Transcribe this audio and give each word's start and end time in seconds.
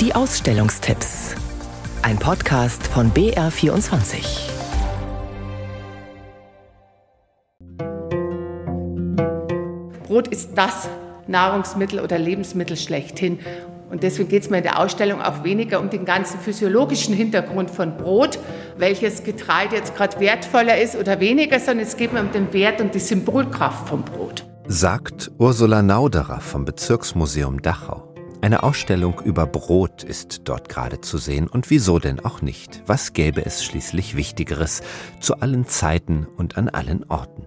Die 0.00 0.14
Ausstellungstipps. 0.14 1.34
Ein 2.02 2.20
Podcast 2.20 2.86
von 2.86 3.10
BR24. 3.10 4.48
Brot 10.06 10.28
ist 10.28 10.50
das 10.54 10.88
Nahrungsmittel 11.26 11.98
oder 11.98 12.16
Lebensmittel 12.16 12.76
schlechthin. 12.76 13.40
Und 13.90 14.04
deswegen 14.04 14.28
geht 14.28 14.44
es 14.44 14.50
mir 14.50 14.58
in 14.58 14.62
der 14.62 14.78
Ausstellung 14.78 15.20
auch 15.20 15.42
weniger 15.42 15.80
um 15.80 15.90
den 15.90 16.04
ganzen 16.04 16.38
physiologischen 16.38 17.12
Hintergrund 17.12 17.68
von 17.68 17.96
Brot, 17.96 18.38
welches 18.76 19.24
Getreide 19.24 19.74
jetzt 19.74 19.96
gerade 19.96 20.20
wertvoller 20.20 20.80
ist 20.80 20.94
oder 20.94 21.18
weniger, 21.18 21.58
sondern 21.58 21.84
es 21.84 21.96
geht 21.96 22.12
mir 22.12 22.20
um 22.20 22.30
den 22.30 22.52
Wert 22.52 22.80
und 22.80 22.94
die 22.94 23.00
Symbolkraft 23.00 23.88
vom 23.88 24.04
Brot. 24.04 24.46
Sagt 24.68 25.32
Ursula 25.38 25.82
Nauderer 25.82 26.38
vom 26.38 26.64
Bezirksmuseum 26.64 27.62
Dachau. 27.62 28.07
Eine 28.40 28.62
Ausstellung 28.62 29.20
über 29.24 29.46
Brot 29.46 30.04
ist 30.04 30.42
dort 30.44 30.68
gerade 30.68 31.00
zu 31.00 31.18
sehen 31.18 31.48
und 31.48 31.70
wieso 31.70 31.98
denn 31.98 32.20
auch 32.20 32.40
nicht? 32.40 32.84
Was 32.86 33.12
gäbe 33.12 33.44
es 33.44 33.64
schließlich 33.64 34.16
Wichtigeres 34.16 34.82
zu 35.20 35.40
allen 35.40 35.66
Zeiten 35.66 36.26
und 36.36 36.56
an 36.56 36.68
allen 36.68 37.04
Orten? 37.10 37.46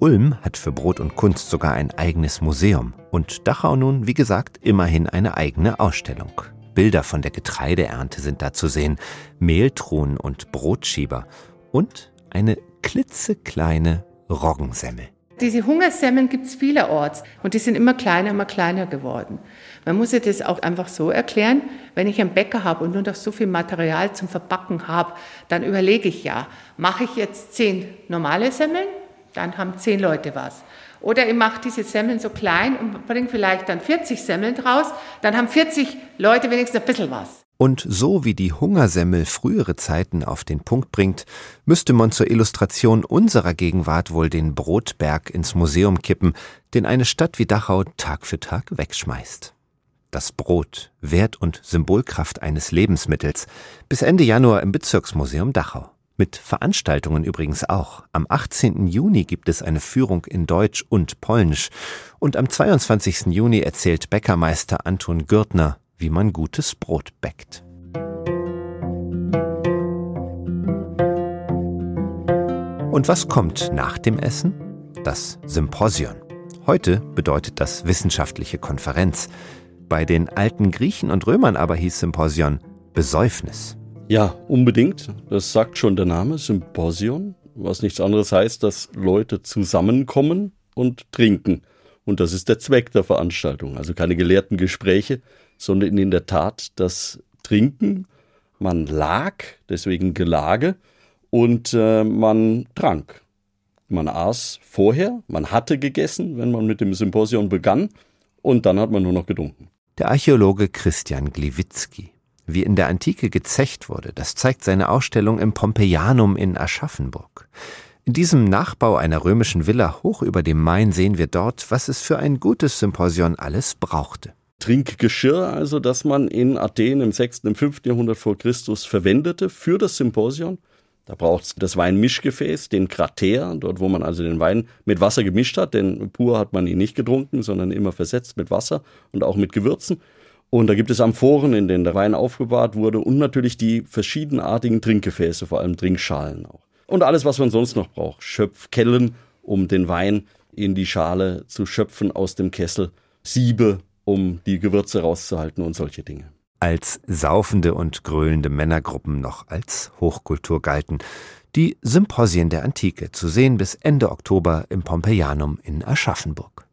Ulm 0.00 0.40
hat 0.42 0.56
für 0.56 0.72
Brot 0.72 0.98
und 0.98 1.14
Kunst 1.14 1.50
sogar 1.50 1.72
ein 1.72 1.92
eigenes 1.92 2.40
Museum 2.40 2.94
und 3.10 3.46
Dachau 3.46 3.76
nun, 3.76 4.06
wie 4.06 4.14
gesagt, 4.14 4.58
immerhin 4.60 5.08
eine 5.08 5.36
eigene 5.36 5.78
Ausstellung. 5.78 6.32
Bilder 6.74 7.04
von 7.04 7.22
der 7.22 7.30
Getreideernte 7.30 8.20
sind 8.20 8.42
da 8.42 8.52
zu 8.52 8.66
sehen, 8.66 8.98
Mehltruhen 9.38 10.16
und 10.16 10.50
Brotschieber 10.52 11.26
und 11.70 12.12
eine 12.30 12.56
klitzekleine 12.82 14.04
Roggensemmel. 14.28 15.08
Diese 15.40 15.64
Hungersemmeln 15.64 16.28
gibt 16.28 16.46
es 16.46 16.54
vielerorts 16.54 17.22
und 17.42 17.54
die 17.54 17.58
sind 17.58 17.76
immer 17.76 17.94
kleiner, 17.94 18.30
immer 18.30 18.44
kleiner 18.44 18.86
geworden. 18.86 19.38
Man 19.84 19.96
muss 19.96 20.10
sich 20.10 20.22
das 20.22 20.42
auch 20.42 20.60
einfach 20.60 20.88
so 20.88 21.10
erklären, 21.10 21.62
wenn 21.94 22.06
ich 22.06 22.20
einen 22.20 22.30
Bäcker 22.30 22.64
habe 22.64 22.84
und 22.84 22.92
nur 22.92 23.02
noch 23.02 23.14
so 23.14 23.32
viel 23.32 23.46
Material 23.46 24.12
zum 24.12 24.28
Verbacken 24.28 24.88
habe, 24.88 25.12
dann 25.48 25.64
überlege 25.64 26.08
ich 26.08 26.24
ja, 26.24 26.46
mache 26.76 27.04
ich 27.04 27.16
jetzt 27.16 27.54
zehn 27.54 27.86
normale 28.08 28.50
Semmeln, 28.52 28.88
dann 29.34 29.56
haben 29.56 29.78
zehn 29.78 30.00
Leute 30.00 30.34
was. 30.34 30.62
Oder 31.00 31.28
ich 31.28 31.34
mache 31.34 31.60
diese 31.64 31.84
Semmeln 31.84 32.18
so 32.18 32.30
klein 32.30 32.76
und 32.76 33.06
bringe 33.06 33.28
vielleicht 33.28 33.68
dann 33.68 33.80
40 33.80 34.20
Semmeln 34.20 34.54
draus, 34.54 34.86
dann 35.22 35.36
haben 35.36 35.48
40 35.48 35.96
Leute 36.18 36.50
wenigstens 36.50 36.80
ein 36.80 36.86
bisschen 36.86 37.10
was. 37.10 37.47
Und 37.60 37.84
so 37.88 38.24
wie 38.24 38.34
die 38.34 38.52
Hungersemmel 38.52 39.24
frühere 39.24 39.74
Zeiten 39.74 40.22
auf 40.22 40.44
den 40.44 40.60
Punkt 40.60 40.92
bringt, 40.92 41.24
müsste 41.64 41.92
man 41.92 42.12
zur 42.12 42.30
Illustration 42.30 43.04
unserer 43.04 43.52
Gegenwart 43.52 44.12
wohl 44.12 44.30
den 44.30 44.54
Brotberg 44.54 45.28
ins 45.30 45.56
Museum 45.56 46.00
kippen, 46.00 46.34
den 46.72 46.86
eine 46.86 47.04
Stadt 47.04 47.40
wie 47.40 47.46
Dachau 47.46 47.82
Tag 47.96 48.26
für 48.26 48.38
Tag 48.38 48.66
wegschmeißt. 48.70 49.54
Das 50.12 50.30
Brot, 50.30 50.92
Wert 51.00 51.34
und 51.34 51.60
Symbolkraft 51.64 52.42
eines 52.42 52.70
Lebensmittels, 52.70 53.48
bis 53.88 54.02
Ende 54.02 54.22
Januar 54.22 54.62
im 54.62 54.70
Bezirksmuseum 54.70 55.52
Dachau. 55.52 55.90
Mit 56.16 56.36
Veranstaltungen 56.36 57.24
übrigens 57.24 57.68
auch. 57.68 58.04
Am 58.12 58.26
18. 58.28 58.86
Juni 58.86 59.24
gibt 59.24 59.48
es 59.48 59.62
eine 59.62 59.80
Führung 59.80 60.24
in 60.26 60.46
Deutsch 60.46 60.84
und 60.88 61.20
Polnisch. 61.20 61.70
Und 62.20 62.36
am 62.36 62.48
22. 62.48 63.26
Juni 63.26 63.60
erzählt 63.60 64.10
Bäckermeister 64.10 64.86
Anton 64.86 65.26
Gürtner 65.26 65.78
wie 65.98 66.10
man 66.10 66.32
gutes 66.32 66.74
Brot 66.74 67.10
bäckt. 67.20 67.64
Und 72.92 73.06
was 73.06 73.28
kommt 73.28 73.70
nach 73.72 73.98
dem 73.98 74.18
Essen? 74.18 74.54
Das 75.04 75.38
Symposion. 75.44 76.16
Heute 76.66 77.00
bedeutet 77.14 77.60
das 77.60 77.84
wissenschaftliche 77.84 78.58
Konferenz. 78.58 79.28
Bei 79.88 80.04
den 80.04 80.28
alten 80.28 80.70
Griechen 80.70 81.10
und 81.10 81.26
Römern 81.26 81.56
aber 81.56 81.76
hieß 81.76 82.00
Symposion 82.00 82.60
Besäufnis. 82.94 83.76
Ja, 84.08 84.34
unbedingt. 84.48 85.08
Das 85.28 85.52
sagt 85.52 85.78
schon 85.78 85.96
der 85.96 86.06
Name 86.06 86.38
Symposion, 86.38 87.34
was 87.54 87.82
nichts 87.82 88.00
anderes 88.00 88.32
heißt, 88.32 88.62
dass 88.62 88.88
Leute 88.94 89.42
zusammenkommen 89.42 90.52
und 90.74 91.12
trinken. 91.12 91.62
Und 92.04 92.20
das 92.20 92.32
ist 92.32 92.48
der 92.48 92.58
Zweck 92.58 92.90
der 92.92 93.04
Veranstaltung. 93.04 93.76
Also 93.76 93.92
keine 93.94 94.16
gelehrten 94.16 94.56
Gespräche, 94.56 95.20
sondern 95.58 95.98
in 95.98 96.10
der 96.10 96.24
Tat 96.24 96.68
das 96.76 97.18
Trinken. 97.42 98.06
Man 98.58 98.86
lag, 98.86 99.34
deswegen 99.68 100.14
Gelage, 100.14 100.76
und 101.30 101.74
äh, 101.74 102.04
man 102.04 102.66
trank. 102.74 103.22
Man 103.88 104.08
aß 104.08 104.60
vorher, 104.62 105.22
man 105.28 105.50
hatte 105.50 105.78
gegessen, 105.78 106.38
wenn 106.38 106.50
man 106.50 106.66
mit 106.66 106.80
dem 106.80 106.94
Symposion 106.94 107.48
begann, 107.48 107.90
und 108.42 108.66
dann 108.66 108.78
hat 108.80 108.90
man 108.90 109.02
nur 109.02 109.12
noch 109.12 109.26
getrunken. 109.26 109.68
Der 109.98 110.10
Archäologe 110.10 110.68
Christian 110.68 111.32
Gliwitzki. 111.32 112.10
Wie 112.46 112.62
in 112.62 112.76
der 112.76 112.88
Antike 112.88 113.28
gezecht 113.28 113.90
wurde, 113.90 114.12
das 114.14 114.34
zeigt 114.34 114.64
seine 114.64 114.88
Ausstellung 114.88 115.38
im 115.38 115.52
Pompeianum 115.52 116.36
in 116.36 116.56
Aschaffenburg. 116.56 117.48
In 118.04 118.14
diesem 118.14 118.44
Nachbau 118.44 118.96
einer 118.96 119.22
römischen 119.22 119.66
Villa 119.66 120.02
hoch 120.02 120.22
über 120.22 120.42
dem 120.42 120.62
Main 120.62 120.92
sehen 120.92 121.18
wir 121.18 121.26
dort, 121.26 121.70
was 121.70 121.88
es 121.88 122.00
für 122.00 122.18
ein 122.18 122.40
gutes 122.40 122.78
Symposion 122.78 123.36
alles 123.36 123.74
brauchte. 123.74 124.32
Trinkgeschirr, 124.58 125.52
also 125.52 125.78
das 125.78 126.04
man 126.04 126.28
in 126.28 126.58
Athen 126.58 127.00
im 127.00 127.12
6. 127.12 127.40
und 127.44 127.56
5. 127.56 127.82
Jahrhundert 127.84 128.18
vor 128.18 128.36
Christus 128.36 128.84
verwendete 128.84 129.50
für 129.50 129.78
das 129.78 129.96
Symposion. 129.96 130.58
Da 131.04 131.14
braucht 131.14 131.44
es 131.44 131.54
das 131.54 131.76
Weinmischgefäß, 131.76 132.68
den 132.68 132.88
Krater, 132.88 133.54
dort 133.54 133.80
wo 133.80 133.88
man 133.88 134.02
also 134.02 134.22
den 134.22 134.40
Wein 134.40 134.68
mit 134.84 135.00
Wasser 135.00 135.24
gemischt 135.24 135.56
hat, 135.56 135.72
denn 135.72 136.10
pur 136.10 136.38
hat 136.38 136.52
man 136.52 136.66
ihn 136.66 136.76
nicht 136.76 136.94
getrunken, 136.94 137.42
sondern 137.42 137.70
immer 137.70 137.92
versetzt 137.92 138.36
mit 138.36 138.50
Wasser 138.50 138.82
und 139.12 139.24
auch 139.24 139.36
mit 139.36 139.52
Gewürzen. 139.52 140.02
Und 140.50 140.66
da 140.66 140.74
gibt 140.74 140.90
es 140.90 141.00
Amphoren, 141.00 141.54
in 141.54 141.68
denen 141.68 141.84
der 141.84 141.94
Wein 141.94 142.14
aufbewahrt 142.14 142.74
wurde 142.74 142.98
und 142.98 143.16
natürlich 143.16 143.56
die 143.56 143.82
verschiedenartigen 143.82 144.82
Trinkgefäße, 144.82 145.46
vor 145.46 145.60
allem 145.60 145.76
Trinkschalen 145.76 146.44
auch. 146.46 146.66
Und 146.86 147.02
alles, 147.02 147.24
was 147.24 147.38
man 147.38 147.50
sonst 147.50 147.76
noch 147.76 147.88
braucht. 147.88 148.22
Schöpfkellen, 148.22 149.14
um 149.42 149.68
den 149.68 149.88
Wein 149.88 150.26
in 150.54 150.74
die 150.74 150.86
Schale 150.86 151.44
zu 151.46 151.64
schöpfen 151.64 152.12
aus 152.12 152.34
dem 152.34 152.50
Kessel. 152.50 152.90
Siebe, 153.22 153.78
um 154.08 154.40
die 154.46 154.58
Gewürze 154.58 155.02
rauszuhalten 155.02 155.62
und 155.62 155.76
solche 155.76 156.02
Dinge. 156.02 156.32
Als 156.60 157.00
saufende 157.06 157.74
und 157.74 158.04
gröhlende 158.04 158.48
Männergruppen 158.48 159.20
noch 159.20 159.46
als 159.48 159.92
Hochkultur 160.00 160.62
galten. 160.62 160.98
Die 161.54 161.76
Symposien 161.82 162.48
der 162.48 162.64
Antike, 162.64 163.12
zu 163.12 163.28
sehen 163.28 163.58
bis 163.58 163.74
Ende 163.74 164.10
Oktober 164.10 164.64
im 164.70 164.82
Pompeianum 164.82 165.58
in 165.62 165.84
Aschaffenburg. 165.84 166.67